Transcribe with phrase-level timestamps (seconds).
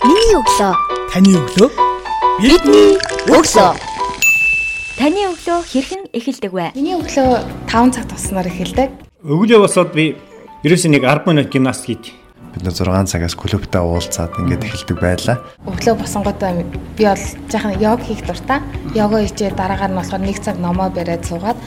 [0.00, 0.72] Миний өглөө.
[1.12, 1.68] Таны өглөө.
[2.40, 2.94] Бидний
[3.28, 3.72] өглөө.
[4.96, 6.72] Таны өглөө хэрхэн эхэлдэг вэ?
[6.72, 8.88] Миний өглөө 5 цаг туснаар эхэлдэг.
[9.28, 10.16] Өглөө босоод би
[10.64, 12.16] ерөөсөө нэг 10 минут гимнастик хийдэг.
[12.50, 15.36] бид нэр 6 цагаас клубтаа уулзаад ингээд эхэлдэг байлаа.
[15.68, 16.64] Өглөө босонготой
[16.96, 18.64] би бол жаахан йог хийх дуртай.
[18.96, 21.60] Йога хийжээ дараагаар нь болохоор 1 цаг номоо бариад суугаад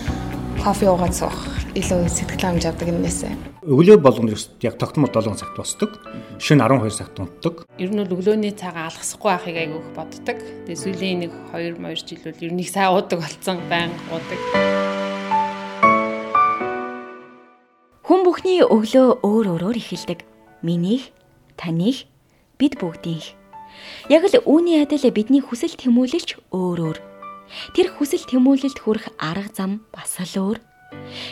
[0.58, 1.38] кофе уугаад суух
[1.74, 3.66] илүү сэтгэл хангамж авдаг юмнээсээ.
[3.66, 5.98] Өглөө болгоно яг тогтмол 7 цагт босдог.
[6.38, 7.66] Шөнө 12 цагт унтдаг.
[7.82, 10.38] Ер нь бол өглөөний цагаа алгасахгүй байхыг айгүйх боддог.
[10.70, 14.40] Тэгээ сүүлийн нэг 2 2 жил бол ер нь их сайн уудаг болсон, байнга уудаг.
[18.06, 20.22] Хүн бүхний өглөө өөр өөрөөр эхэлдэг.
[20.62, 21.10] Минийх,
[21.58, 22.06] таних,
[22.62, 23.34] бид бүгдийнх.
[24.14, 26.98] Яг л үүний адил бидний хүсэл тэмүүлэлч өөр өөр.
[27.74, 30.62] Тэр хүсэл тэмүүлэлд хүрэх арга зам бас л өөр.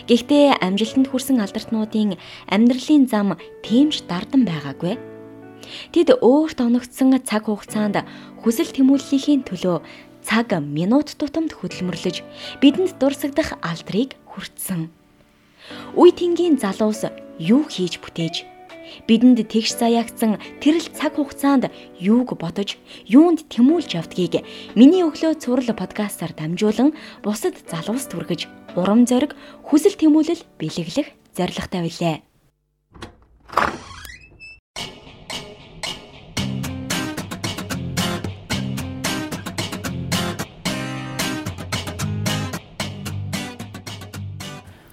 [0.07, 2.17] Гэхдээ амжилтанд хүрсэн алдартнуудын
[2.49, 4.95] амьдралын зам тэмж дардан байгаагүй.
[5.93, 8.03] Тэд өөрт оногдсон цаг хугацаанд
[8.41, 9.77] хүсэл тэмүүллийн төлөө
[10.25, 12.21] цаг минут тутамд хөдөлмөрлөж
[12.61, 14.89] бидэнд дурсагдах алдрыг хүртсэн.
[15.97, 18.35] Үе тэнгийн залуус юу хийж бүтээж
[19.07, 22.75] бидэнд тэгш заяагцсан тэрл цаг хугацаанд юуг бодож
[23.07, 24.43] юунд тэмүүлж явдгийг
[24.75, 26.91] миний өглөө цуврал подкастаар дамжуулан
[27.23, 29.35] бусад залуус түргэж урам зориг
[29.67, 32.17] хүсэл тэмүүлэл бэлэглэх зорилготой билээ.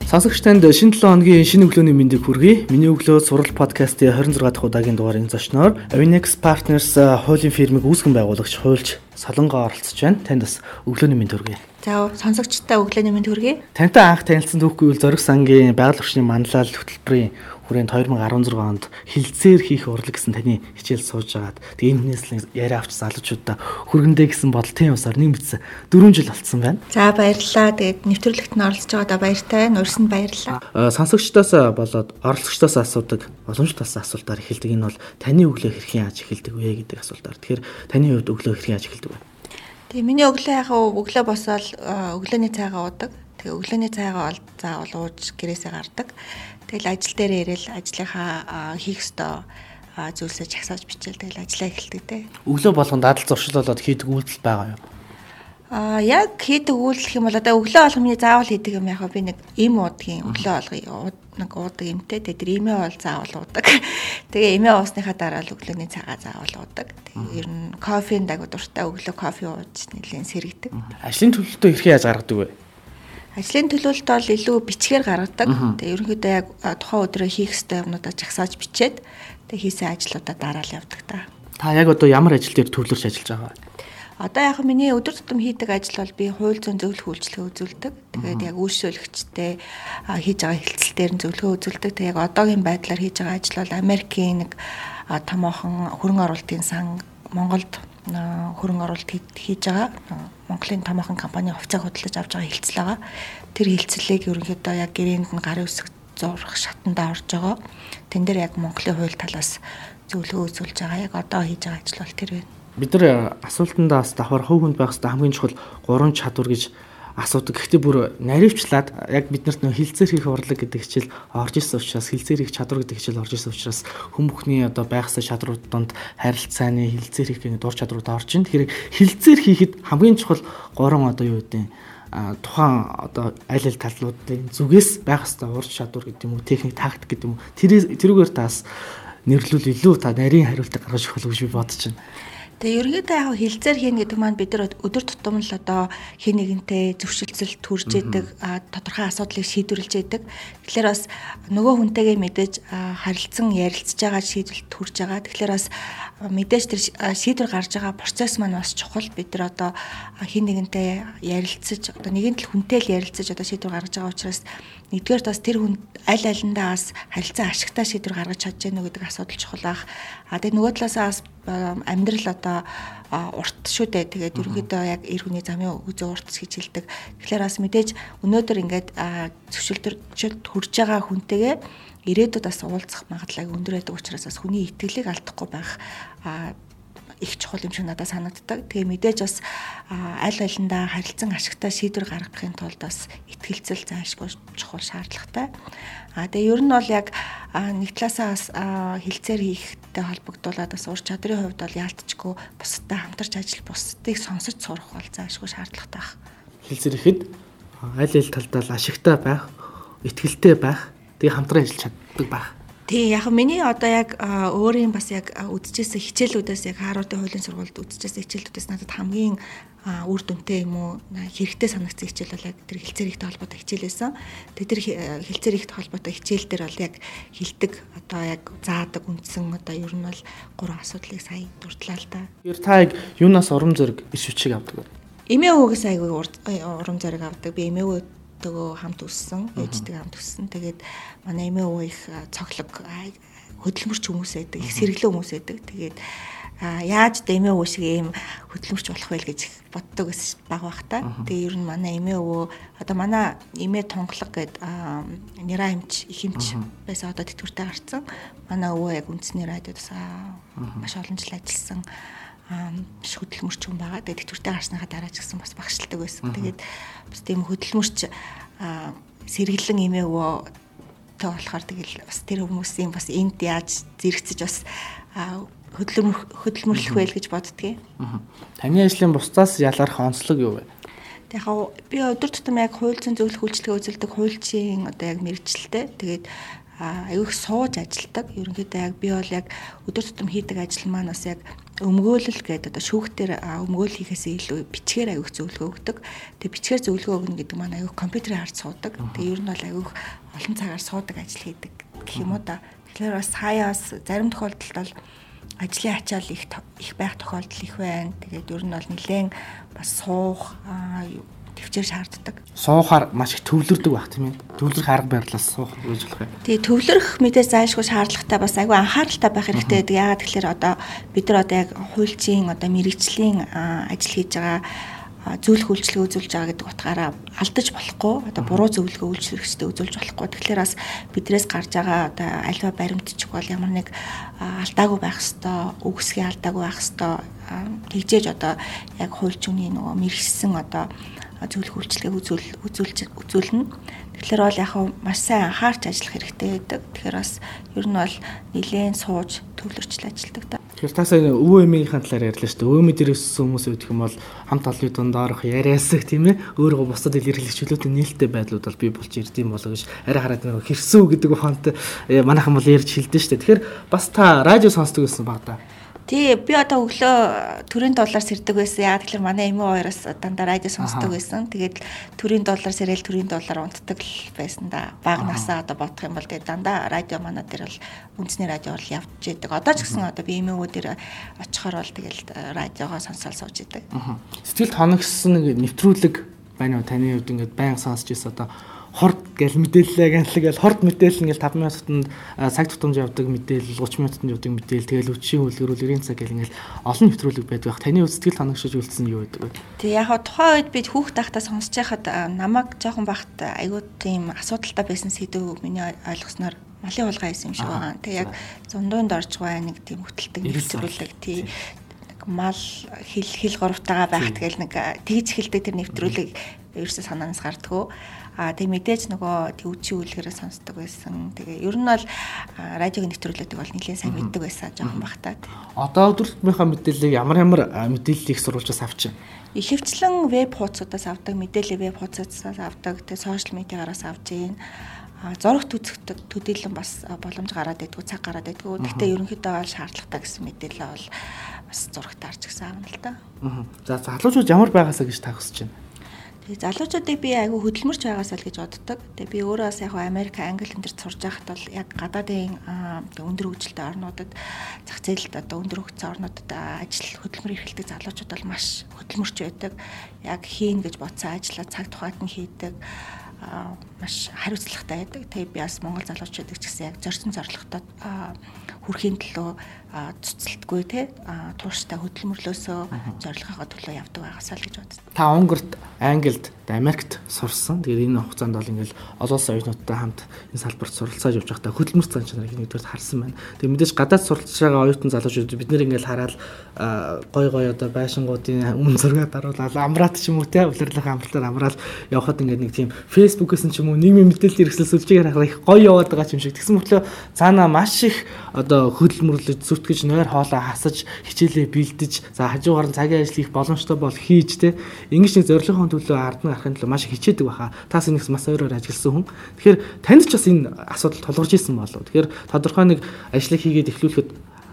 [0.08, 2.72] Сонсогч танд шинэ 7 хоногийн шинэ өглөөний мэндийг хүргэе.
[2.72, 8.56] Миний өглөө сурал подкастын 26 дахь удаагийн дугаарын зочноор Avinex Partners хуулийн фирмыг үүсгэн байгуулагч
[8.56, 10.16] хуульч Солонгоо оролцож байна.
[10.24, 11.60] Танд бас өглөөний мэнд хүргэе.
[11.88, 13.64] За сонсогчтой өглөөний мэнд хүргэе.
[13.72, 17.32] Тантай анх танилцсан түүхгүй бол Зориг сангийн байгаль орчны манлал хөтөлбөрийн
[17.64, 22.84] хүрээнд 2016 онд хилцээр хийх урлаг гэсэн таны хичээл сууж агаад тэгээ энэ хүнээс яриа
[22.84, 23.56] авч залуучуудаа
[23.88, 26.80] хүргэндээ гэсэн бодолтын усаар нэг мэдсэн 4 жил болцсон байна.
[26.92, 27.72] За баярлалаа.
[27.72, 29.64] Тэгээд нэвтрүүлэгт нь оролцож байгаадаа баяртай.
[29.72, 30.60] Урьсанд баярлалаа.
[30.92, 34.76] Сонсогчдоос болоод оролцогчдоос асуудаг боломжтой асуултаар эхэлдэг.
[34.76, 37.40] Энэ бол таны өглөө хэрхэн яаж эхэлдэг вэ гэдэг асуултаар.
[37.40, 39.20] Тэгэхээр таны хувьд өглөө хэрхэн яаж эхэлдэг вэ?
[39.88, 43.08] Тэгээ миний өглөө яхаа өглөө босоод өглөөний цайгаа уудаг.
[43.40, 46.12] Тэгээ өглөөний цайгаа ол заавал ууж гэрээсээ гардаг.
[46.68, 49.48] Тэгэл ажил дээр ирэл ажлынхаа хийх ёстой
[49.96, 52.28] зүйлсээ чагсааж бичээл тэгэл ажиллаа эхэлдэг те.
[52.44, 54.80] Өглөө болгонд дадал зуршил болоод хийдэг үйлдэл байгаа юу?
[55.68, 59.36] Аа яг хийдэг үйлдэл юм бол одоо өглөө болгоны заавал хийдэг юм яг би нэг
[59.60, 63.66] им уудгийн өглөө болгоё нэг уудаг имтэй тэгээ тэр имээ бол заавал уудаг.
[64.32, 66.88] Тэгээ имээ уусныхаа дараа л өглөөний цагаа заавал уудаг.
[67.12, 70.72] Тэгээ ер нь кофенд агуу дуртай өглөө кофе ууж нэлээд сэргийдэг.
[71.04, 72.48] Ажлын төлөлтөө хэрхэн яаж гаргадаг вэ?
[73.36, 75.48] Ажлын төлөвлөлт бол илүү бичгээр гаргадаг.
[75.78, 76.46] Тэгээ ерөнхийдөө яг
[76.80, 79.04] тухайн өдрөө хийх ёстой юмнуудаа жагсааж бичээд
[79.52, 81.28] тэгээ хийсэн ажлуудаа дараал явдаг та.
[81.60, 83.68] Та яг одоо ямар ажил дээр төвлөрч ажиллаж байгаа вэ?
[84.18, 87.94] Одоо яг миний өдөр тутам хийдэг ажил бол би хууль зүйн зөвлөх үйлчлэгээ үзүүлдэг.
[88.18, 91.92] Тэгээд яг үйлчлүүлэгчтэй хийж байгаа хэлцэл дээр нь зөвлөгөө үзүүлдэг.
[91.94, 94.58] Тэгээд яг одоогийн байдлаар хийж байгаа ажил бол Америкийн нэг
[95.22, 96.98] томоохон хөрөнгө оруулалтын сан
[97.30, 97.78] Монголд
[98.10, 99.94] хөрөнгө оруулалт хийж байгаа.
[100.50, 102.98] Монголын томоохон компани хувьцааг хөдөлж авч байгаа хэлцэл байгаа.
[103.54, 107.54] Тэр хэлцлийг ерөнхийдөө яг гэрээнд нь гарын үсэг зурх шатанда орж байгаа.
[108.10, 109.62] Тэн дээр яг Монголын хууль талаас
[110.10, 111.06] зөвлөгөө үзүүлж байгаа.
[111.06, 112.57] Яг одоо хийж байгаа ажил бол тэр байна.
[112.78, 116.70] Бид нар асуултандаа бас давхар хөв хүнд байх хэрэгтэй хамгийн чухал гурван чадвар гэж
[117.18, 117.58] асуудаг.
[117.58, 122.46] Гэхдээ бүр наривчлаад яг биднэрт нөө хилцээр хийх урлаг гэдэг хичээл орж исэн учраас хилцээр
[122.46, 123.82] хийх чадвар гэдэг хичээл орж исэн учраас
[124.14, 125.90] хүм бүхний одоо байхсаа чадрууд донд
[126.22, 128.46] харилцааны хилцээр хийх гэдэг дур чадрууд орж ин.
[128.46, 130.42] Тэгэхээр хилцээр хийхэд хамгийн чухал
[130.78, 131.66] гурван одоо юу гэдэг
[132.46, 137.18] тухайн одоо аль аль талуудын зүгээс байх хэвээр ур чадвар гэдэг юм уу техник тактик
[137.18, 138.62] гэдэг юм уу тэр тэрүүгээр таас
[139.26, 142.00] нэрлүүл илүү та нарийн хариултыг гаргаж өгөх гэж би бодож байна.
[142.58, 145.86] Тэгээ ерөнхийдөө яг хилцээр хийнэ гэдэг маань бид нар өдөр тутам л одоо
[146.18, 148.34] хин нэгэнтэй зөвшөлтсөл төрж идэг
[148.74, 150.26] тодорхой асуудлыг шийдвэрлэж идэг.
[150.66, 151.06] Тэгэхээр бас
[151.54, 155.22] нөгөө хүнтэйгээ мэдээж харилцан ярилцж байгаа шийдвэрт төрж байгаа.
[155.22, 155.70] Тэгэхээр бас
[156.18, 156.80] мэдээж тэр
[157.14, 159.06] шийдвэр гарч байгаа процесс маань бас чухал.
[159.14, 159.70] Бид нар одоо
[160.26, 164.42] хин нэгэнтэй ярилцаж одоо нэгэн тал хүнтэй л ярилцаж одоо шийдвэр гаргаж байгаа учраас
[164.90, 165.78] нэгдүгээр бас тэр хүн
[166.10, 169.86] аль алиндаа бас харилцан ашигтай шийдвэр гаргаж чадж гэнэ гэдэг асуудал чухал ах.
[170.26, 172.58] А тэгээ нөгөө талаасаа бас амьдрал одоо
[173.34, 174.04] урт шүү дээ.
[174.12, 176.84] Тэгээд ерөнхийдөө яг эр хүний замын үзэн урт гэж хэлдэг.
[177.24, 177.88] Тэгэхээр бас мэдээж
[178.24, 178.88] өнөөдөр ингээд
[179.48, 181.54] зөвшөлтөрчөлд хүрж байгаа хүнтэйгээ
[182.08, 185.80] ирээдүйд бас уулзах магадлал өндөр байдаг учраас бас хүний итгэлийг алдахгүй байх
[187.20, 188.68] их чухал юм шиг надад санагддаг.
[188.70, 189.42] Тэгээ мэдээж бас
[189.90, 194.28] аль алиндаа харилцан ашигтай шийдвэр гаргахын тулд бас ихтгэлцэл зайлшгүй
[194.58, 195.50] чухал шаардлагатай.
[196.14, 197.14] А тэгээ ер нь бол яг
[197.54, 198.44] нэг талаасаа бас
[199.02, 204.90] хилцээр хийхтэй холбогдуулаад бас ур чадрын хувьд бол яалтчгүй бусдад хамтарч ажил бусдыг сонсож сурах
[204.94, 206.18] бол зайлшгүй шаардлагатай байна.
[206.66, 207.20] Хилцээр ихэд
[207.82, 209.46] аль аль талдаа ашигтай байх,
[210.02, 210.90] ихтгэлтэй байх,
[211.22, 212.57] тэгээ хамтран ажиллаж чаддаг байх
[212.88, 218.24] Тий яг миний одоо яг өөрийн бас яг үдчихсэн хичээлүүдээс яг Харвардын хуулийн сургуульд үдчихсэн
[218.24, 219.36] хичээлүүдээс надад хамгийн
[220.08, 224.16] үр дүнтэй юм уу хэрэгтэй санагдсан хичээл бол яг тэр хилцээр ихтэй холбоотой хичээл байсан.
[224.56, 224.80] Тэгээ тэр
[225.20, 226.94] хилцээр ихтэй холбоотой хичээл дээр бол яг
[227.36, 230.20] хилдэг одоо яг заадаг үндсэн одоо ер нь бол
[230.56, 232.24] гурван асуудлыг сая дурдлаа л да.
[232.40, 234.88] Тэр та яг юунаас урам зориг иш хүчийг авдаг вэ?
[235.28, 237.52] Эмээ өвгөөс айгүй урам зориг авдаг.
[237.52, 240.46] Би эмээ өвгөө ээжтэйгөө хамт өссөн, ээжтэйгээ хамт өссөн.
[240.46, 240.78] Тэгээд
[241.26, 241.98] манай эмээ өвөө их
[242.30, 242.70] цоглог
[243.66, 245.58] хөдөлмөрч хүмүүс байдаг, их сэргэлэн хүмүүс байдаг.
[245.66, 245.96] Тэгээд
[246.86, 248.08] яаж эмээ өвөө шиг ийм
[248.54, 249.40] хөдөлмөрч болох вэ гэж
[249.74, 251.02] боддог ус баг бах та.
[251.26, 252.46] Тэгээ ер нь манай эмээ өвөө
[252.78, 254.54] одоо манай эмээ тунгалаг гэд
[255.42, 256.54] нэраа эмч их эмч
[256.86, 258.06] байсан одоо тэтгэвртэй гарцсан.
[258.46, 259.82] Манай өвөө яг үндэсний радиод
[260.78, 261.82] маш олон жил ажилласан
[262.48, 264.00] биш хөдөлмөрч хүн байгаа.
[264.00, 266.32] Тэгээд тэтгэвртэй гарсныхаа дараа ч гэсэн бас багшилдаг байсан.
[266.32, 266.58] Тэгээд
[267.12, 268.08] бас тийм хөдөлмөрч
[269.28, 270.32] сэргэлэн эмээ өвөө
[271.20, 274.56] тэг болохоор тэгэл бас тэр хүмүүсийн бас энд яаж зэрэгцэж бас
[275.76, 277.76] хөдөлмөр хөдөлмөрлөх вэ гэж боддгийг.
[278.56, 280.64] Таны ажлын бусдаас ялгарх онцлог юу вэ?
[281.28, 281.44] Яг
[281.92, 285.84] би өдөр тутам яг хууль зүйн зөвлөх үйлчлэгээ үзүүлдэг хуульчийн одоо яг мэрэгчлээ.
[286.00, 286.24] Тэгээд
[286.80, 288.32] аюух сууж ажилдаг.
[288.32, 289.52] Ерөнхийдөө яг би бол яг
[289.84, 291.42] өдөр тутам хийдэг ажил маань бас яг
[291.78, 295.96] өмгөөлөл гэдэг одоо шүүхтэр өмгөөл хийхээс илүү бичгээр аюух зөвлөгөө өгдөг.
[296.42, 298.92] Тэгээ бичгээр зөвлөгөө өгнө гэдэг маань аюух компьютерээр харж суудаг.
[299.14, 299.90] Тэгээ ер нь бол аюух
[300.34, 302.58] олон цагаар суудаг ажил хийдэг гэх юм уу да.
[302.90, 304.92] Тэгэхээр бас хаяас зарим тохиолдолд бол
[305.62, 306.42] ажлын ачаал их
[306.82, 308.12] их байх тохиолдол их байна.
[308.26, 309.30] Тэгээд ер нь бол нэлээд
[309.70, 310.58] бас суух
[311.58, 312.36] төвчээр шаарддаг.
[312.54, 314.38] Суухаар маш их төвлөрдөг байх тийм ээ.
[314.58, 316.32] Төвлөрөх арга барилаас суух гэж болох юм.
[316.46, 319.96] Тэгээ төвлөрөх мэдээс зайлшгүй шаардлагатай бас айгүй анхааралтай байх хэрэгтэй байдаг.
[319.98, 320.74] Яагаад тэгэхээр одоо
[321.12, 323.38] бид нар одоо яг хуульчийн одоо мэрэгжлийн
[323.90, 324.60] ажил хийж байгаа
[325.36, 330.62] зөвлөх үйлчлэг үзүүлж байгаа гэдэг утгаараа алдаж болохгүй одоо буруу зөвлөгөө үйлчлэгчтэй үзүүлж болохгүй тэгэхээр
[330.62, 330.72] бас
[331.12, 333.92] бидрээс гарч байгаа одоо альва баримтчих бол ямар нэг
[334.40, 337.20] алдаагүй байх хэвээр үгсгээ алдаагүй байх хэвээр
[337.92, 338.52] тэгжээж одоо
[339.02, 340.88] яг хуульчны нөгөө мэрэгсэн одоо
[341.46, 343.70] зөвлөх үйлчлэгээ үзүүл үзүүлж үзүүлнэ.
[344.18, 344.72] Тэгэхээр бол яг
[345.06, 346.82] маш сайн анхаарч ажиллах хэрэгтэй байдаг.
[346.90, 347.38] Тэгэхээр бас
[347.78, 348.16] ер нь бол
[348.58, 350.58] нэлээд сууж төвлөрчл ажилладаг да.
[350.58, 352.70] Тэгэхээр та сая өвөө эмийнхээ талаар ярьлаа шүү дээ.
[352.70, 354.16] Өвөө мэдэр өссөн хүмүүс үүдэх юм бол
[354.50, 356.38] хамт олонний дундаарх яриасаг тийм ээ.
[356.58, 360.66] Өөрөө бусдад илэрхийлэх чөлөөтэй нээлттэй байдлууд бол бий болж ирдэм болоо гэж арай хараад нэг
[360.66, 361.74] хэрсүү гэдэг ухаантай
[362.10, 363.42] э, манайхан бол ярьж хэлдэж шүү дээ.
[363.42, 365.58] Тэгэхээр бас та радио сонсдог гэсэн баг да.
[366.08, 368.80] Тий, би одоо өглөө төрийн доллар сэрдэг байсан.
[368.80, 371.52] Яа тэгэхээр манай эмээ хоёроос дандаа радио сонсдог байсан.
[371.52, 371.84] Тэгээд
[372.16, 374.96] төрийн доллар сэрэл төрийн доллар унтдаг л байсан да.
[375.04, 379.20] Багнасаа одоо бодох юм бол тэгээд дандаа радио манай дээр бол үндэсний радио бол явж
[379.20, 379.52] идэг.
[379.52, 380.88] Одоо ч гэсэн одоо би эмээгөө дээр
[381.44, 382.20] очихоор бол тэгэл
[382.56, 383.84] радиогоо сонсоод сууж идэг.
[384.48, 386.24] Сэтгэлд хоногссон нэг нэвтрүүлэг
[386.56, 388.48] байна уу таны хувьд ингээд баян сонсч ирсэн одоо
[388.92, 394.00] хорд гэл мэдээлэлээ гэнлэг гэл хорд мэдээлэл ингээл 5 минутанд цаг тутамж явдаг мэдээлэл 30
[394.00, 396.56] минутанд явдаг мэдээлэл тэгэл өчийн үлгэрүүл 90 цаг гэл ингээл
[396.88, 397.78] олон нэвтрүүлэг байдаг.
[397.78, 399.50] Таны сэтгэл ханагшиж үлдсэн юу байдаг вэ?
[399.78, 404.34] Тэг яг хаа тухайн үед би хүүхд тахта сонсож байхад намайг жоохон багт айгуу тийм
[404.34, 407.98] асуудалтай байсан сэдв миний ойлгосноор малын хулгай байсан юм шиг байгаа.
[408.02, 408.30] Тэг яг
[408.70, 411.46] зундуунд орж байгаа нэг тийм хөтэлдэг нэвтрүүлэг тий
[412.28, 414.72] мал хил хил гуравтайгаа байх тэгэл нэг
[415.08, 416.28] тэгж хэлдэг тэр нэвтрүүлэг
[416.76, 417.88] ерөөсө санаанаас гардгөө.
[418.38, 421.34] Аа тэг мэдээж нөгөө төвчийн үлгэрээ сонсдог байсан.
[421.34, 422.04] Тэгээ ер нь бол
[422.54, 425.34] радиогийн нэвтрүүлэгдэг бол нэлээд сайн мэддэг байсан жоохон бахтаа.
[425.74, 429.18] Одоо өдөртмийнхаа мэдээллийг ямар ямар мэдээллийг сурвалжаас авчих юм?
[429.58, 434.54] Ихэвчлэн веб хуудасуудаас авдаг, мэдээлэл веб хуудасаас авдаг, тэг сошиал медиагаараас авж ийн
[435.42, 435.98] зурагт үзэх
[436.30, 438.78] төдийлөн бас боломж гараад байдгүй цаг гараад байдгүй.
[438.78, 441.06] Гэхдээ ерөнхийдөө бол шаардлагатай гэсэн мэдээлэл бол
[441.66, 443.12] бас зурагт харж гисэн аав л да.
[443.82, 445.74] За залуучууд ямар байгаасаа гэж та хүсэж байна?
[446.48, 448.98] Тэгээ залуучуудыг би айгүй хөдөлмөрч байгаасаа л гэж боддог.
[449.20, 452.56] Тэгээ би өөрөө бас яг Америк, Англи энэ төр сурж байхад бол яг гадаадын
[453.20, 454.32] өндөр хөгжилтэй орнуудад
[454.88, 459.72] зах зээлд одоо өндөр хөгжсөн орнуудад ажил хөдөлмөр эрхэлдэг залуучууд бол маш хөдөлмөрч байдаг.
[460.24, 462.72] Яг хийн гэж бодсон ажлаа цаг тухайд нь хийдэг
[464.00, 465.28] маш хариуцлагатай байдаг.
[465.28, 467.84] Тэгээ би бас Монгол залуучуудыг ч гэсэн яг зорьсон зорилготой
[468.88, 469.52] хүрхийн төлөө
[469.88, 471.08] цуцлтгүй те
[471.56, 472.80] тууштай хөдөлмөрлөөсөө
[473.24, 475.04] зорилгоогоо төлөө явдаг байгаасаа л гэж бодсон.
[475.16, 477.80] Та Унгарт, Англид, Америкт сурсан.
[477.80, 482.28] Тэгээд энэ хугацаанд бол ингээл олон соёлнуудтай хамт энэ салбарт суралцааж явж байхдаа хөдөлмөр зан
[482.28, 483.36] чанарыг нэгдүгээр харсан байна.
[483.56, 486.34] Тэгээд мэдээж гадаад суралцж байгаа оюутан залуучууд бид нэр ингээл хараад
[487.32, 491.76] гой гой одоо байшингуудын үн зургаад даруулаад амраат ч юм уу те улирлах амралтаар амраал
[492.12, 495.96] явхад ингээд нэг тийм фэйсбүүкээс ч юм уу нийгмийн мэдээлэл хэрэгсэл сүлжээгээр харах их гоё
[495.96, 496.54] яваад байгаа юм шиг.
[496.54, 497.00] Тэгсэн мөртлөө
[497.32, 503.22] цаана маш их одоо хөдөлмөрлөж зүтгэж нойр хоолоо хасаж хичээлээ бэлдэж за хажуугаар нь цагийн
[503.26, 504.78] ажил хийх боломжтой бол хийж те
[505.10, 507.74] ингэж нэг зорилгын төлөө ард нь гарахын төлөө маш хичээдэг баха.
[507.90, 509.26] Та сэнийхс маш өөрөөр ажилласан хүн.
[509.58, 512.02] Тэгэхээр танд ч бас энэ асуудал тулгарч исэн болов.
[512.06, 512.98] Тэгэхээр тодорхой нэг
[513.34, 514.28] ажлыг хийгээд эхлүүлэхэд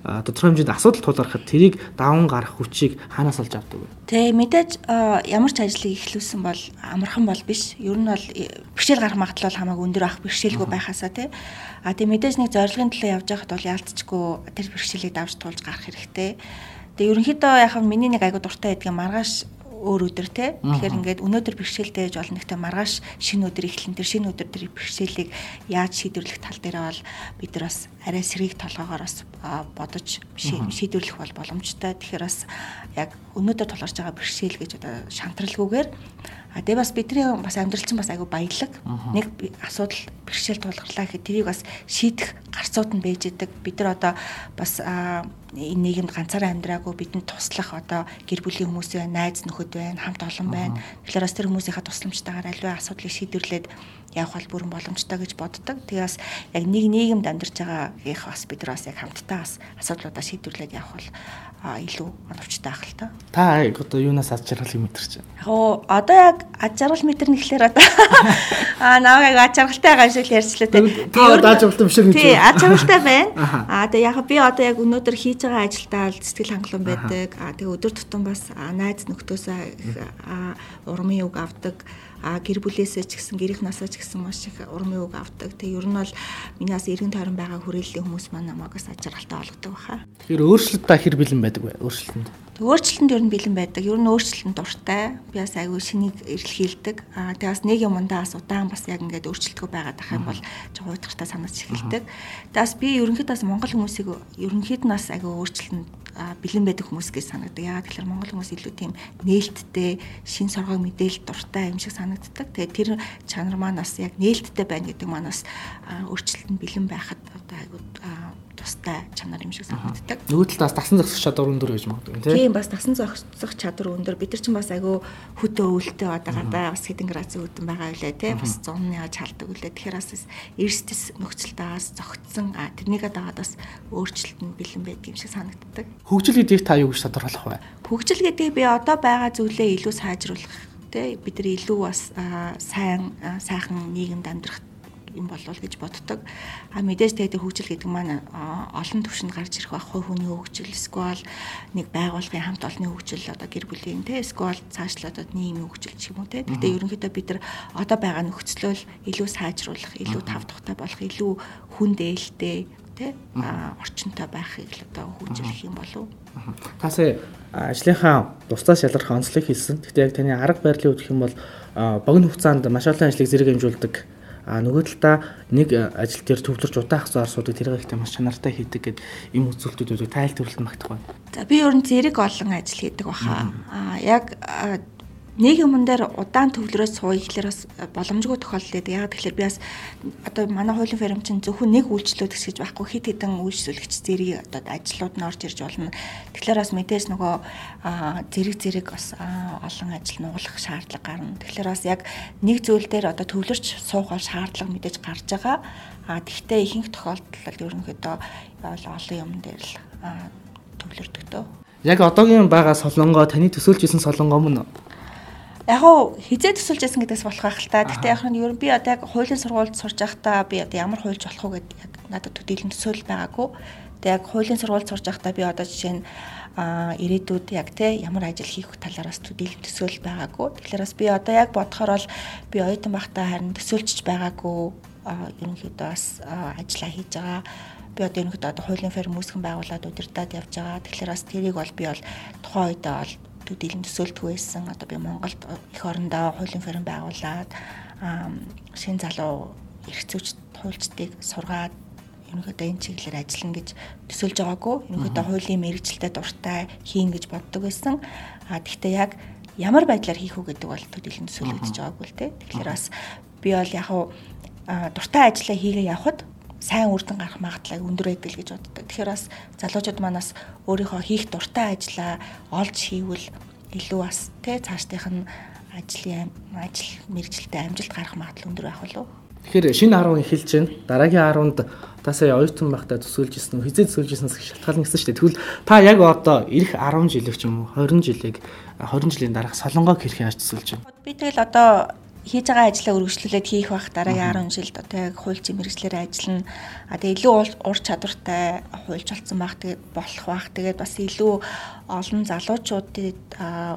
[0.05, 3.89] тодорхой хэмжээнд асуудал тулгархад тэрийг даван гарах хүчийг хаанаас олж авдаг вэ?
[4.05, 4.85] Тэ мэдээж
[5.25, 7.73] ямар ч ажлыг эхлүүлсэн бол амархан бол биш.
[7.81, 11.27] Ер нь бол э, бэрхшээл гарах магадлал хамаагүй өндөр ах бэрхшээлгүй байхасаа тий.
[11.81, 15.89] А тэг мэдээж нэг зорилгын төлөө явж байхад бол яалтчгүй тэр бэрхшээлийг давж туулж гарах
[15.89, 16.37] хэрэгтэй.
[16.95, 20.55] Тэгээ ерөнхийдөө яхаа миний нэг айгу дуртай байдгийн маргааш өөр өдөр те.
[20.63, 24.63] Тэгэхээр ингээд өнөөдөр бэрхшээлтэй байж болно гэхдээ маргааш шинэ өдөр эхлэн тэр шинэ өдөр тэр
[24.71, 25.29] бэрхшээлийг
[25.67, 27.01] яаж шийдвэрлэх тал дээр бол
[27.43, 27.77] бид нар бас
[28.07, 29.15] арай сэргийг толгоогоор бас
[29.75, 30.07] бодож
[30.39, 31.93] шийдвэрлэх бол боломжтой.
[31.99, 32.47] Тэгэхээр бас
[32.95, 35.87] яг өнөөдөр тулгарч байгаа бэрхшээл гэж одоо шантралгүйгээр
[36.55, 38.71] А тэгээ бас бидний бас амьдрал чинь бас айгүй баялаг.
[39.11, 39.27] Нэг
[39.59, 43.51] асуудал бэрхшээл тулгарлаа гэхэд тэрийг бас шийдэх гарцууд нь байж идэг.
[43.59, 44.15] Бид нар одоо
[44.55, 49.99] бас энэ нийгэмд ганцаараа амьдраагүй бидэнд туслах одоо гэр бүлийн хүмүүс байна, найз нөхөд байна,
[49.99, 50.79] хамт олон байна.
[51.03, 53.65] Тэгэхээр бас тэр хүмүүсийнхаа тусламжтайгаар аливаа асуудлыг шийдвэрлээд
[54.15, 55.83] явах бол бүрэн боломжтой гэж боддог.
[55.91, 56.15] Тэгээ бас
[56.55, 60.95] яг нэг нийгэмд амьдарч байгаагийнх бас бид нар бас яг хамтдаа бас асуудлуудаа шийдвэрлээд явах
[60.95, 61.07] бол
[61.81, 63.05] илүү оновчтой ах л та.
[63.33, 65.29] Та одоо юунаас ад жаргалыг мэдэрч байна?
[65.41, 67.85] Яг одоо яг ад жаргал мэдэрнэ гэхлээр одоо
[68.85, 70.79] аа наваг яг ад жаргалтай байгаа шиг ярьчлаа те.
[71.09, 72.13] Та ад жаргалтай биш үү?
[72.13, 73.33] Тий, ад жаргалтай байна.
[73.65, 77.29] Аа тэгээ яг би одоо яг өнөөдөр хийж байгаа ажилдаа сэтгэл хангалуун байдаг.
[77.41, 79.57] Аа тэгээ өдөр тутам бас найз нөхдөөсөө
[80.85, 81.81] урмын үг авдаг
[82.23, 85.51] а гэр бүлээсээ ч гэсэн гэрийнхнаасаа ч гэсэн маш их урмын үг авдаг.
[85.57, 86.13] Тэгээ ер нь бол
[86.61, 90.03] минийас эргэн тойрон байгаа хүрээллийн хүмүүс маань намайгаас ажиргалтай олгодог баха.
[90.23, 91.71] Тэгэхээр өөрчлөлт та хэр бэлэн байдаг вэ?
[91.83, 92.29] Өөрчлөлтөнд.
[92.55, 93.83] Өөрчлөлтөнд ер нь бэлэн байдаг.
[93.83, 95.19] Ер нь өөрчлөлтөнд дуртай.
[95.35, 96.97] Би бас айгүй шинийг эрэлхийлдэг.
[97.19, 100.39] Аа тэгээ бас нэг юмдаа бас удаан бас яг ингээд өөрчлөлтгөө байгаад ах юм бол
[100.71, 102.03] жоо уйтгартай санаж эхэлдэг.
[102.07, 104.07] Тэгээ бас би ерөнхийдөө бас монгол хүмүүсийг
[104.39, 107.59] ерөнхийд нь бас айгүй өөрчлөлтөнд бэлэн байдаг хүмүүс гэж санагдав.
[107.59, 108.91] Яагаад тэгэхээр монгол хүмүүс илүү тийм
[109.27, 112.47] нээлттэй, шин соргоо мэдээлэл дуртай юм шиг санагддаг.
[112.55, 112.89] Тэгээд тэр
[113.27, 115.43] чанар маань бас яг нээлттэй байна гэдэг маань бас
[116.07, 117.81] өөрчлөлтөнд бэлэн байхад одоо айгуу
[118.65, 120.25] тустай чанар юм шиг санагддаг.
[120.25, 124.17] Нөгөө талаас тасан зогсох чадвар өндөр гэж магадгүй тийм бас тасан зогсох чадвар өндөр.
[124.17, 125.05] Бид нар ч бас айгүй
[125.37, 129.47] хөтөө өвөлтөө одоо гадаа бас хэдэн градус өвдөн байгаа үлээ тийм бас 100-ны хаж халдаг
[129.53, 129.71] үлээ.
[129.77, 130.09] Тэгэхээр бас
[130.57, 133.53] эрсдэс нөхцөлтөөс зогтсон тэрнийгээ дагаад бас
[133.93, 135.85] өөрчлөлт нь бэлэн байдаг юм шиг санагддаг.
[136.09, 137.61] Хөгжил гэдгийг та юу гэж тодорхойлох вэ?
[137.85, 140.53] Хөгжил гэдгийг би одоо байгаа зүйлээ илүү сайжруулах
[140.95, 142.01] тий бид нар илүү бас
[142.63, 143.11] сайн
[143.43, 144.63] сайхан нийгэмд амьдрах
[145.15, 146.19] юм болов гэж боддог.
[146.75, 148.21] А мэдээж тэгээд хөгжил гэдэг маань
[148.75, 151.23] олон түвшинд гарч ирэх байх хувь хүний хөгжил эсвэл
[151.73, 156.23] нэг байгууллагын хамт олонны хөгжил одоо гэр бүлийн те эсвэл цаашлаад нийгмийн хөгжил ч юм
[156.23, 156.43] уу те.
[156.43, 157.39] Гэхдээ ерөнхийдөө бид нар
[157.73, 161.31] одоо байгаа нөхцлөөл илүү сайжруулах, илүү тав тухтай болох, илүү
[161.79, 166.07] хүн дээлтэй тэ орчинтой байхыг л одоо хөгжүүлэх юм болов.
[166.79, 167.19] Тасаа
[167.51, 169.83] ажлынхаа бусдаас ялгарх онцлог хэлсэн.
[169.83, 171.35] Гэхдээ яг таны арга барилын үгэх юм бол
[171.75, 173.93] богино хугацаанд маш олон ажлыг зэрэг хэмжүүлдэг
[174.45, 178.53] А нөгөө талдаа нэг э, ажил дээр төвлөрч удаах зур асуудыг тэрэг ихтэй маш чанартай
[178.53, 178.97] хийдэг гэд
[179.33, 181.05] им үзүүлэлтүүд тайл төрөлд магтах байна.
[181.33, 183.49] За би ер нь зэрэг олон ажил хийдэг баха.
[183.73, 184.37] А яг
[185.35, 188.93] нэг юмн дээр удаан төвлөрөөс сууя гэхэлэр бас боломжгүй тохиолдол байдаг.
[188.95, 189.59] Яг тэгэхээр би бас
[190.23, 194.63] одоо манай хуулийн ферм чинь зөвхөн нэг үйлчлүүд гэж байхгүй хит хитэн үйлчлүүлэгч зэрэг одоо
[194.63, 195.91] ажлууд нь орж ирж болно.
[196.39, 197.33] Тэгэхээр бас мэдээж нөгөө
[198.31, 201.35] зэрэг зэрэг бас олон ажил нугалах шаардлага гарна.
[201.43, 202.07] Тэгэхээр бас яг
[202.39, 205.59] нэг зүйл дээр одоо төвлөрч суух шаардлага мэдээж гарч байгаа.
[206.07, 208.15] А тэгвэл ихэнх тохиолдолд ерөнхийдөө
[208.63, 209.75] олон юм дээр л
[210.79, 211.43] төвлөрдөг дөө.
[211.83, 214.94] Яг одоогийн байгаа солонгоо таны төсөөлж исэн солонгоо мөн үү?
[215.65, 217.85] Яг хуу хизээ төсөлж ясан гэдээс болох байх л та.
[217.89, 221.01] Гэхдээ яг нь ер нь би одоо яг хуулийн сургуульд сурж байхдаа би одоо ямар
[221.01, 223.47] хуульч болох уу гэдэг яг надад төдийлөн төсөөл байгаагүй.
[224.05, 226.05] Тэгээ яг хуулийн сургуульд сурж байхдаа би одоо жишээ нь
[226.55, 230.47] а ирээдүйд яг те ямар ажил хийх талаар бас төдийлөн төсөөл байгаагүй.
[230.53, 232.07] Тэгэхээр бас би одоо яг бодохоор бол
[232.53, 234.71] би оюутан байхдаа харин төсөөлж байгаагүй
[235.41, 236.21] ерөнхийдөө бас
[236.61, 237.41] ажиллаа хийж байгаа
[237.97, 240.79] би одоо ерөнхийдөө одоо хуулийн ферм үүсгэн байгуулад удирдах явж байгаа.
[240.85, 242.01] Тэгэхээр бас тэрийг бол би бол
[242.39, 243.13] тухайн үедээ бол
[243.45, 244.67] төдийлөн төсөөлтгүй байсан.
[244.69, 245.39] Одоо би Монголд
[245.73, 247.49] их орондоо хуулийн ферм байгуулад
[248.75, 249.53] шин залуу
[249.87, 251.73] эрх зүйч хуульчдыг сургаад
[252.33, 253.67] ерөнхийдөө энэ чиглэлээр ажиллана гэж
[254.09, 254.75] төсөөлж байгаагүй.
[254.89, 258.01] Ерөнхийдөө хуулийн мэрэгчлэлтэй дуртай хийн гэж боддог байсан.
[258.49, 259.11] А тэгвэл яг
[259.57, 262.25] ямар байдлаар хийх үү гэдэг бол төдийлөн төсөөлөгдөж байгаагүй л те.
[262.33, 262.89] Тэгэхээр бас
[263.39, 264.03] би бол яг хуу
[264.65, 266.25] дуртай ажиллаа хийгээ явхад
[266.65, 268.73] сайн үр дүн гарах магадлал өндөр байдаг гэж боддог.
[268.89, 269.29] Тэгэхээр бас
[269.61, 270.33] залуучууд манаас
[270.65, 272.17] өөрийнхөө хийх дуртай ажлаа
[272.49, 273.29] олж хийвэл
[273.77, 275.29] илүү бас тэ цаашдынх нь
[275.77, 279.07] ажлын ажил мэрэгжилтэд амжилт гарах магадлал өндөр байх болов.
[279.45, 280.69] Тэгэхээр шинэ 10 эхэлж байна.
[280.89, 281.57] Дараагийн 10-нд
[282.01, 283.69] та сая оюутан байхдаа төсөөлж ирсэн үү?
[283.69, 285.19] Хизээ төсөөлж ирсэн шалтгаал нэгсэн шүү дээ.
[285.21, 288.41] Тэгвэл та яг одоо ирэх 10 жилиг ч юм уу 20 жилиг
[288.81, 290.89] 20 жилийн дараах солонгог хэрэг яаж төсөөлж байна?
[291.05, 291.93] Би тэгэл одоо
[292.25, 296.43] хийж байгаа ажлаа үргэлжлүүлээд хийх бах дараагийн 10 жилд одоо яг хуульчийн мэрэгчлэрээ ажиллана.
[296.89, 300.45] А тэгээ илүү ур чадвартай хуульч болсон байх тэгээ болох байх.
[300.49, 301.33] Тэгээд бас илүү
[301.85, 302.97] олон залуучуудад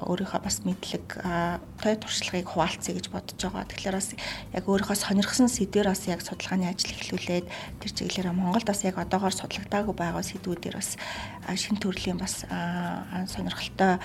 [0.08, 1.06] өөрийнхөө бас мэдлэг
[1.76, 3.68] той туршлагыг хуваалцъя гэж бодож байгаа.
[3.68, 4.08] Тэгэхээр бас
[4.56, 7.46] яг өөрийнхөө сонирхсан сэдвэр бас яг судалгааны ажил эхлүүлээд
[7.84, 10.96] тэр чиглэлээр Монголд бас яг одоогоор судлагдаагүй байгаа сэдвүүдээр бас
[11.52, 12.48] шин төрлийн бас
[13.28, 14.00] сонирхолтой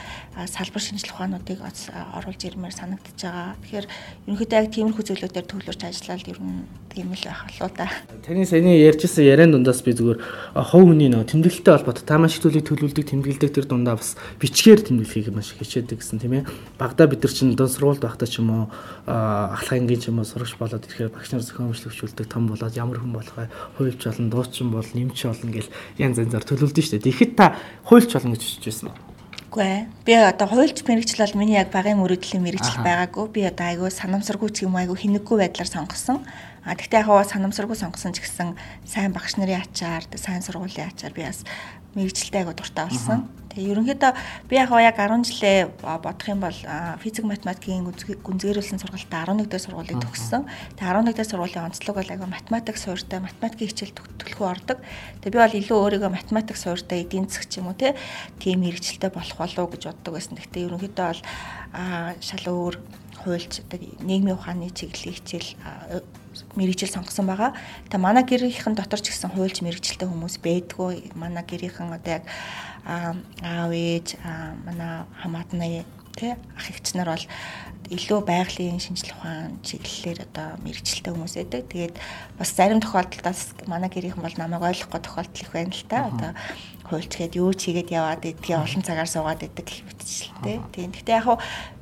[0.51, 3.55] салбар шинжлэх ухаануудыг оруулж ирмээр санагдаж байгаа.
[3.63, 3.88] Тэгэхээр
[4.27, 7.89] ерөнхийдөө яг тиймэрхүү зүйлүүдээр төвлөрч ажиллаад ер нь тийм л байх болоо да.
[8.22, 10.19] Таны саяны ярьжсэн яриан дундаас би зүгээр
[10.53, 14.81] хов хүний нөө тэмдэглэлтэй холбоотой та маш их төлөв төлөвлөдөг тэмдэглэдэг тэр дундаа бас бичгээр
[14.83, 16.47] тэмдэглэхийг маш их хичээдэг гэсэн тийм ээ.
[16.77, 18.63] Багада бид нар чинь дон сургуульд байхдаа ч юм уу
[19.07, 23.13] ахлагынгийн ч юм уу сурагч болоод ирэхээр багш нар зохион бичлэгчүүлдэг том болоод ямар хүн
[23.13, 23.50] болох вэ?
[23.77, 27.07] Хуульч болон дуучин бол нэмч болно гэл янз янзаар төлөвлөдөн шүү дээ.
[27.09, 27.57] Тэгэхэд та
[27.88, 29.13] хуульч болно гэж хэлж байсан ба.
[29.53, 29.85] Үгүй ээ.
[30.01, 33.25] Би одоо хуульч мэрэгжил бол миний яг багын мөрөдлийн мэрэгжил байгаагүй.
[33.29, 36.25] Би одоо айгүй санамсаргүй ч юм айгүй хинэггүй байдлаар сонгосон.
[36.65, 41.21] А тэгтээ яг санамсаргүй сонгосон ч гэсэн сайн багш нарын ачаар, сайн сургуулийн ачаар би
[41.21, 41.45] бас
[41.93, 43.29] мэрэгчлээ айгуу дуртай болсон.
[43.53, 44.12] Тэгээ ерөнхийдөө
[44.50, 46.57] би яг яг 10 жилээ бодох юм бол
[47.01, 50.50] физик математикийн гүнзгийрүүлсэн сургалтад 11 дэх сургуулийг төгссөн.
[50.74, 54.77] Тэгээ 11 дэх сургуулийн онцлог бол айгуу математик суурьтай математикийн хичээл төлөхөө ордог.
[55.22, 59.62] Тэгээ би бол илүү өөрийгөө математик суурьтай эдийн засаг юм уу тийм мэрэгчлээ болох болов
[59.62, 60.33] уу гэж боддог байсан.
[60.33, 61.22] Гэхдээ ерөнхийдөө бол
[62.25, 62.75] шал өөр
[63.24, 63.63] хуульч
[64.03, 65.50] нийгмийн ухааны чиглэлийн хичээл
[66.56, 67.51] мэрэгжил сонгосон байгаа.
[67.89, 71.15] Тэгээ манай гэрийнхэн дотор ч гэсэн хуульч мэрэгжилтэй хүмүүс байдгүй.
[71.15, 72.24] Манай гэрийнхэн одоо яг
[72.86, 74.20] аав ээж
[74.65, 77.25] манай хамаатны тий ах эгч нар бол
[77.91, 81.62] илүү байгалийн шинжлэх ухаан чиглэлээр одоо мэрэгчлээ хүмүүс байдаг.
[81.67, 81.96] Тэгээд
[82.39, 86.08] бас зарим тохиолдолд манай гэрийнхэн бол намайг ойлгохгүй тохиолдол их байна л та.
[86.08, 86.32] Одоо
[86.88, 90.60] хуульч гээд юу ч хийгээд яваад идгээ олон цагаар суугаад идэг гэх мэтчлээ.
[90.72, 90.89] Тийм.
[90.96, 91.27] Гэхдээ яг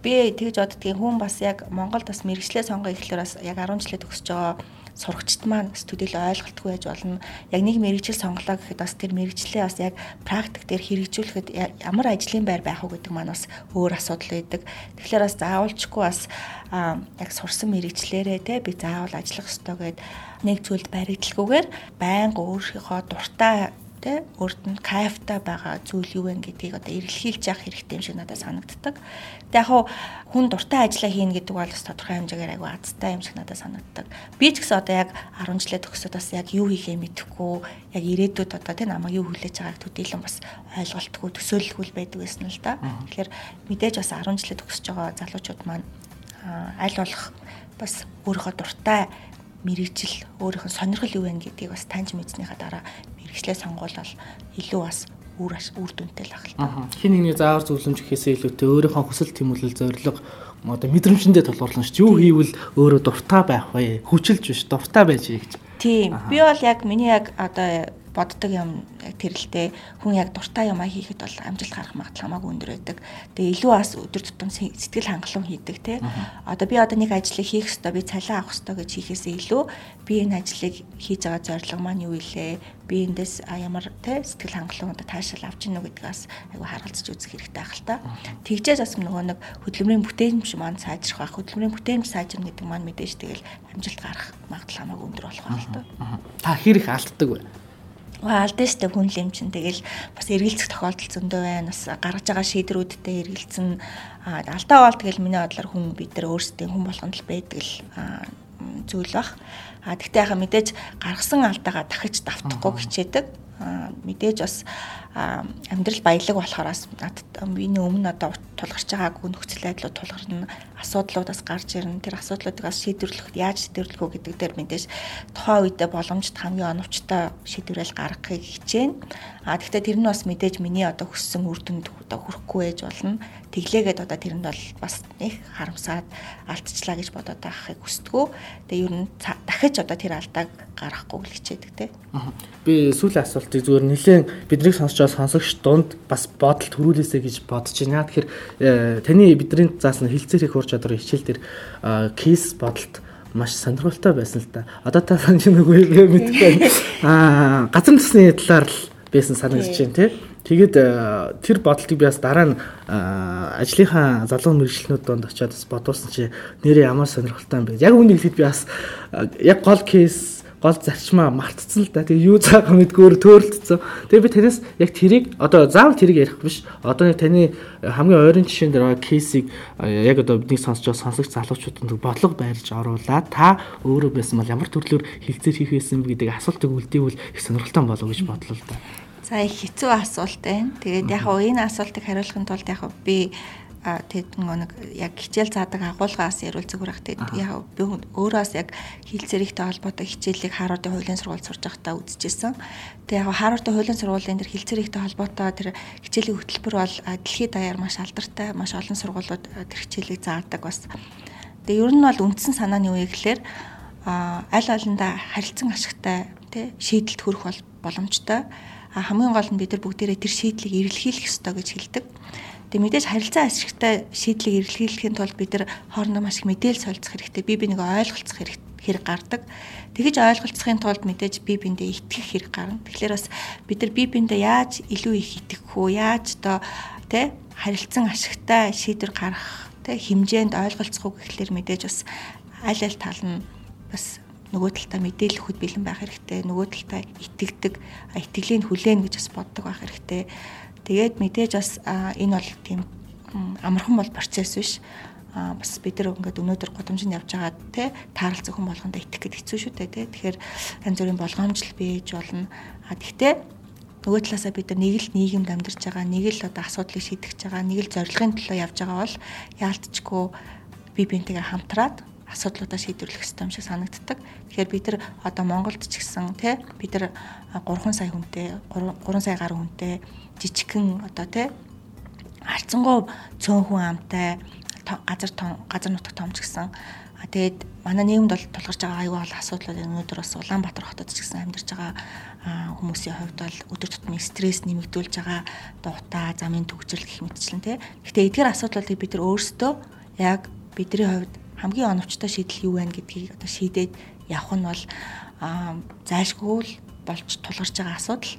[0.01, 4.01] би тэгж боддгийн хүн бас яг Монголд бас мэрэгчлээ сонгох ихлээр бас яг 10 жилээ
[4.01, 4.57] төгсөж байгаа
[5.01, 7.17] сурагчд маань бас төдийлөө ойлголтгүй байж болно.
[7.49, 11.47] Яг нэг мэрэгжил сонголоо гэхэд бас тэр мэрэгжлээ бас яг практик дээр хэрэгжүүлэхэд
[11.81, 14.61] ямар ажлын байр байх уу гэдэг маань бас өөр асуудал байдаг.
[15.01, 16.19] Тэгэхээр бас заавалчгүй бас
[16.71, 19.97] яг сурсан мэрэгчлэрээ те би заавал ажиллах ёстой гэд
[20.45, 26.81] нэг зүйлд баригдalгүйгээр байнга өөрийнхөө дуртай тэ өөрт нь кайфтай байгаа зүйл юу вэ гэдгийг
[26.81, 28.97] одоо эргэлхийлж явах хэрэгтэй юм шиг надад санагддаг.
[29.53, 29.69] Тэг яг
[30.33, 34.05] хүн дуртай ажиллаа хийнэ гэдэг бол бас тодорхой хэмжээгээр айгүй азтай юм шиг надад санагддаг.
[34.41, 37.53] Би ч гэсэн одоо яг 10 жилээ төгсөд бас яг юу хийхээ мэдэхгүй
[37.93, 40.41] яг ирээдүйд одоо тэ намайг юу хүлээж байгааг төдийлөн бас
[40.81, 42.81] ойлголтгүй төсөөлөлгүй байдаг байсан л да.
[42.81, 43.29] Тэгэхээр
[43.69, 45.85] мэдээж бас 10 жилээ төгсөж байгаа залуучууд маань
[46.81, 47.29] аль болох
[47.77, 49.09] бас өөрийнхөө дуртай
[49.63, 52.83] мэрэгжил өөрийнх нь сонирхол юу вэ гэдгийг бас таньж мэдснийхаа дараа
[53.21, 54.11] мэрэгчлээ сонгуулбал
[54.57, 55.05] илүү бас
[55.39, 56.89] үр үр дүнтэй л ахaltaа.
[57.01, 60.21] Хин нэгний заавар зөвлөмж гэхээсээ илүүтэй өөрийнхөө хүсэл тэмүүлэл зорилго
[60.67, 61.97] одоо мэдрэмжэндээ толгуурлан ш.
[61.97, 64.05] Юу хийвэл өөрөө дуртай байх вэ?
[64.05, 65.57] Хүчилж биш дуртай байж гэж.
[65.81, 66.13] Тийм.
[66.29, 69.71] Би бол яг миний яг одоо боддог юм яг тэрэлтэй
[70.03, 72.97] хүн яг дуртай юмаа хийхэд бол амжилт гарах магадлал хамаагүй өндөр байдаг.
[73.35, 76.03] Тэгээ илүү бас өдөр тутам сэтгэл хангалуун хийдэг те.
[76.43, 79.63] Одоо би одоо нэг ажлыг хийх ёстой, би цалин авах ёстой гэж хийхээсээ илүү
[80.05, 82.59] би энэ ажлыг хийж байгаа зорилго маань юу илээ?
[82.91, 86.21] Би эндээс ямар те сэтгэл хангалуун одоо таашаал авч гинэ гэдгээс
[86.51, 87.95] айгу харгалзаж үзэх хэрэгтэй байх л та.
[88.43, 91.35] Тэгжээс бас нөгөө нэг хөдөлмөрийн бүтээмж маань сайжрах байх.
[91.39, 95.71] Хөдөлмөрийн бүтээмж сайжирна гэдэг маань мэдээж тэгэл амжилт гарах магадлал хамаагүй өндөр болох байх л
[95.71, 95.81] та.
[96.43, 97.39] Та хэрэг алддаг вэ?
[98.21, 99.81] Алдсан штэ хүн лэмчин тэгэл
[100.13, 101.73] бас эргэлзэх тохиолдол зөндөө байна.
[101.73, 103.69] Бас гаргаж байгаа шийдрүүдтэй эргэлзэн
[104.25, 107.73] алдаа бол тэгэл миний бодлоор хүн бид нар өөрсдийн хүн болгонд л байдаг л
[108.85, 109.33] зүйл бах.
[109.81, 110.67] А тэгтээ яхаа мэдээж
[111.01, 113.25] гаргасан алдаагаа дахиж давтахгүй хичээдэг.
[114.05, 114.55] Мэдээж бас
[115.13, 120.47] амьдрал баялаг болохоороос надад миний өмнө одоо тулгарч байгаагүй нөхцөл байдлууд тулгарна
[120.79, 124.87] асуудлуудаас гарч ирнэ тэр асуудлуудыг шийдвэрлэх яаж шийдвэрлэх үү гэдэг дээр мэдээж
[125.35, 128.95] тухайн үедээ боломжит хамгийн оновчтой шийдвэрэл гаргахыг хичээнэ
[129.43, 133.19] а тэгвэл тэр нь бас мэдээж миний одоо хүссэн үр дүнд одоо хүрэхгүй байж болно
[133.51, 136.07] тэглээгээд одоо тэрэнд бол бас их харамсаад
[136.47, 138.25] алдчихлаа гэж бодоод байхыг хүсдэггүй.
[138.71, 141.85] Тэгээ ер нь дахиж одоо тэр алдааг гаргахгүй л хичээдэг те.
[142.63, 147.75] Би сүүлийн асуултыг зүгээр нэлээд биднийг сонсч байгаа сонсогч дунд бас бодол төрүүлээсэ гэж бодож
[147.81, 148.05] байна.
[148.05, 148.27] Тэгэхээр
[148.61, 151.39] э, таны бидний заасан хилцээр их ур чадвар хичээл дээр
[152.13, 153.01] кейс бодолт
[153.33, 154.65] маш сонирхолтой байсан л да.
[154.83, 156.53] Одоо та санаж байгаагүй мэдгүй.
[157.03, 158.77] Аа газар насны талаар л
[159.11, 160.09] байсан санагдаж байна тий.
[160.43, 162.97] Тэгээд э, тэр бодолтыг би бас дараа нь э,
[163.61, 166.27] ажлынхаа залуу мэрэгчлэнүүд донд очиад бас бодуулсан чи
[166.65, 167.79] нэрээ ямар сонирхолтой юм бэ.
[167.79, 168.65] Яг үүнийг хэлэхэд би бас
[169.13, 172.05] э, яг гол кейс гол зарчмаа мартцсан л да.
[172.05, 173.81] Тэгээ юу цаагаа мэдгөөр төөрөлдсөн.
[174.13, 176.61] Тэгээ би танаас яг тэрийг одоо заавал тэрийг ярих биш.
[176.85, 179.49] Одоо таны хамгийн ойрын жишээн дээр байгаа кейсийг
[179.81, 184.69] яг одоо бидний сонсож байгаа сонсогч залуучуудад бодлого байрлаж оруулаад та өөрөө байсан бол ямар
[184.69, 188.77] төрлөөр хилцээр хийх байсан бэ гэдэг асуултыг үлдээвэл их сонирхолтой болов гэж бодлоо л да.
[189.25, 190.75] За их хэцүү асуулт байна.
[190.83, 193.31] Тэгээд яг энэ асуултыг хариулахын тулд яг би
[193.81, 197.81] тэгэд нэг яг хичээл заадаг агуулгаас зүгээр ах тэгэд яг би
[198.13, 198.69] өөрөөс яг
[199.09, 202.53] хилцээрийнхтэй холбоотой хичээлийг Харвардын хуулийн сургууль сурж байхдаа үзчихсэн.
[203.09, 205.67] Тэгээ яг Харвардын хуулийн сургуулийн тэр хилцээрийнхтэй холбоотой тэр
[206.05, 210.85] хичээлийн хөтөлбөр бол дэлхийд даяар маш алдартай, маш олон сургуулиуд тэр хичээлийг заадаг бас.
[211.65, 213.41] Тэгээ ер нь бол үндсэн санаа нь юу гэхээр
[214.05, 218.45] аль олонда харилцан ашигтай тий шийдэлт хүрэх бол боломжтой
[218.93, 222.05] хамгийн гол нь бид нар бүгдээрээ тэр шийдлийг эрэлхийлэх ёстой гэж хэлдэг.
[222.71, 227.43] Тэгээ мэдээж харилцаа ашигтай шийдлийг эрэлхийлэхийн тулд бид нар хоорондоо маш их мэдээлэл солилцох хэрэгтэй.
[227.43, 229.41] Бие биенийг ойлголцох хэрэгтэй хэрэг гардаг.
[229.93, 232.81] Тэгэж ойлголцохын тулд мэдээж бие биендээ итгэх хэрэг гарна.
[232.87, 233.27] Тэгэхээр бас
[233.67, 235.99] бид нар бие биендээ яаж илүү их итгэх үү?
[235.99, 236.57] Яаж одоо
[237.11, 241.97] тэ харилцан ашигтай шийдвэр гаргах тэ хэмжээнд ойлголцох уу гэхлээр мэдээж бас
[242.65, 243.45] аль аль тал нь
[243.93, 244.17] бас
[244.51, 246.43] нөгөө талдаа мэдээлэл өгөхөд бэлэн байх хэрэгтэй.
[246.43, 247.73] Нөгөө талдаа итгэдэг,
[248.19, 250.27] итгэлийг хүлээн гэж бас боддог байх хэрэгтэй.
[250.85, 252.81] Тэгээд мэдээж бас энэ бол тийм
[253.61, 254.71] амархан бол процесс биш.
[255.31, 259.37] А бас бид нар ингээд өнөөдөр гудамжинд явж байгаа те таарал зөвхөн болгондоо итгэх гээд
[259.39, 260.03] хэцүү шүү дээ те.
[260.11, 260.37] Тэгэхээр
[260.83, 262.51] янз бүрийн болгоомжл бийж болно.
[262.91, 263.39] А тэгтээ
[264.03, 267.63] нөгөө талаасаа бид нар нэг л нийгэмд амьдарч байгаа, нэг л одоо асуудлыг шийдэж байгаа,
[267.63, 269.15] нэг л зорилгын төлөө явж байгаа бол
[269.61, 270.23] яалтчгүй
[270.99, 271.95] бие биентэйгээ хамтраад
[272.31, 274.17] асуудлуудаа шийдвэрлэх юм шиг санагддаг.
[274.49, 277.11] Тэгэхээр бид нар одоо Монголд ч гэсэн тий бид нар
[277.67, 279.99] 3 сая хүнтэй 3 сая гаруй хүнтэй
[280.39, 281.47] жижигхэн одоо тий
[282.41, 283.05] харцангуй
[283.39, 284.39] цөөн хүн амтай
[284.87, 285.31] газар
[285.69, 286.71] газар нутаг том ч гэсэн
[287.21, 291.45] тэгээд манай нийгэмд бол тулгарч байгаа аюул бол асуудлууд өнөөдөр бас Улаанбаатар хотод ч гэсэн
[291.45, 291.93] амьдарч байгаа
[292.81, 295.45] хүмүүсийн хувьд бол өдөр тутмын стресс нэмэгдүүлж байгаа
[295.81, 297.77] одоо утаа замын төгжрөл гэх мэтчлэн тий.
[297.77, 299.71] Гэхдээ эдгээр асуудлуудыг бид нар өөрсдөө
[300.17, 303.93] яг бидний хувьд хамгийн оновчтой шийдэл юу вэ гэдгийг одоо шийдээд
[304.27, 304.83] явах нь бол
[306.09, 306.73] зайлшгүй л
[307.05, 308.33] болж тулгарч байгаа асуудал.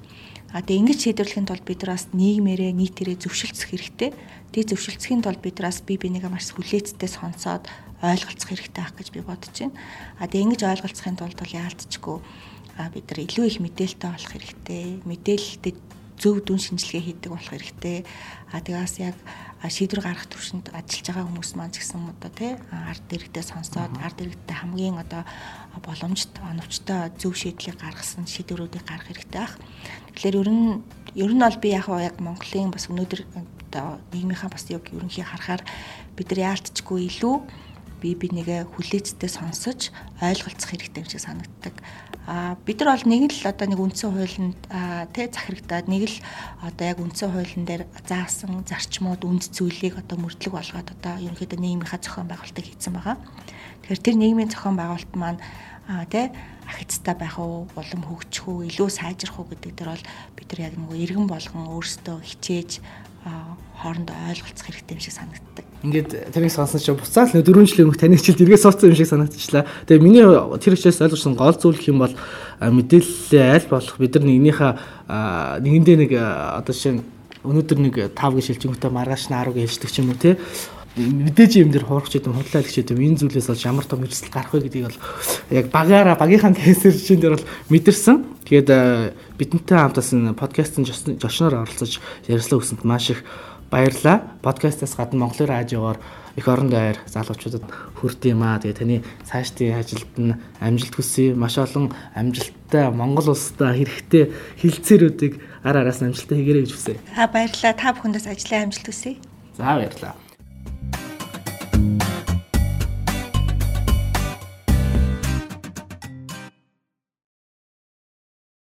[0.52, 4.10] А тэгээ ингэж шийдвэрлэхийн тулд бид нараас нийгмээрээ нийтээрээ зөвшөлдсөх хэрэгтэй.
[4.52, 7.64] Тэгээ зөвшөлдсөхийн тулд бид нараас бие бинийгээ маш хүлээцтэй сонсоод
[8.04, 9.78] ойлголцох хэрэгтэй байх гэж би бодож байна.
[10.20, 12.18] А тэгээ ингэж ойлголцохын тулд бол яалтчгүй
[12.76, 14.84] а бид нар илүү их мэдээлэлтэй болох хэрэгтэй.
[15.08, 15.74] Мэдээлэлтэй
[16.20, 17.98] зөв дүн шинжилгээ хийдэг болох хэрэгтэй.
[18.52, 19.16] А тэгээс яг
[19.70, 24.18] шийдвэр гаргах төвшөнд ажиллаж байгаа хүмүүс маань ч гэсэн одоо тий ард иргэдээ сонсоод ард
[24.18, 25.22] иргэдтэй хамгийн одоо
[25.78, 29.54] боломжит оновчтой зөв шийдлийг гаргасан шийдвэрүүдийг гаргах хэрэгтэй байх.
[30.18, 30.66] Тэгэхээр ер нь
[31.14, 33.20] ер нь бол би яг яг Монголын бас өнөөдөр
[33.70, 35.62] одоо нийгмийнхаа бас яг ерөнхий харахаар
[36.18, 37.36] бид нар яалтчгүй илүү
[38.02, 41.74] бие бинийгээ хүлээцтэй сонсож ойлголцох хэрэгтэй юм шиг санагддаг.
[42.26, 44.58] А бид нар бол нэг л одоо нэг үндсэн хуулинд
[45.14, 46.18] тий захирагдаад нэг л
[46.66, 52.02] одоо яг үндсэн хуулийн дээр заасан зарчмууд үнд зүйлийг одоо мөрдлөг болгоод одоо ерөнхийдөө нийгмийнхаа
[52.02, 53.16] зохион байгуулалтыг хийсэн байгаа.
[53.86, 55.40] Тэгэхээр тэр нийгмийн зохион байгуулалт маань
[56.10, 56.30] тий
[56.66, 60.06] ахицтай байх уу, улам хөгжих үү, илүү сайжрах уу гэдэг дээр бол
[60.38, 62.70] бид нар яг нэг иргэн болгон өөрсдөө хичээж
[63.82, 65.64] хоорондоо ойлголцох хэрэгтэй юм шиг санагддаг.
[65.82, 69.10] Ингээд тэрийг сонсон чинь буцаад л 4 жилийн өмнө таны хичээл эргээ суудсан юм шиг
[69.10, 69.66] санагдчихлаа.
[69.90, 72.14] Тэгээ миний тэр хичээлээс ойлгосон гол зүйл юм бол
[72.62, 74.72] мэдээлэлээ аль болох бид нар нэгнийхээ
[75.66, 77.02] нэгэндээ нэг одоо жишээ
[77.42, 80.34] өнөөдөр нэг 5 гэж шилжингүүтээ маргааш нь 10 гэж хэлдэг ч юм уу тий
[80.96, 84.28] мэдээж юм дээр хуурах ч гэдэм худлаа ч гэдэм энэ зүйлээс болж ямар том эрсдэл
[84.28, 85.00] гарах вэ гэдгийг бол
[85.48, 88.16] яг багаараа багийнхаа кейсэр чинь дээр бол мэдэрсэн.
[88.44, 88.68] Тэгээд
[89.40, 91.96] бидэнтэй хамтаас энэ подкастын жошноор оролцож
[92.28, 93.24] ярилцлага өгсөнд маш их
[93.72, 94.36] баярлалаа.
[94.44, 95.98] Подкастаас гадна Монголын радиогоор
[96.36, 97.64] их оронд байр залуучуудад
[97.96, 98.60] хүрд юм аа.
[98.60, 101.32] Тэгээ таны цаашдын ажилд нь амжилт хүсье.
[101.32, 104.28] Маш олон амжилттай Монгол улстай хэрэгтэй
[104.60, 107.00] хилцээрүүдийг ар араас амжилттай хийгэрэй гэж хүсье.
[107.16, 107.72] А баярлалаа.
[107.72, 109.16] Та бүхэндээс ажлын амжилт хүсье.
[109.56, 110.14] За баярлалаа.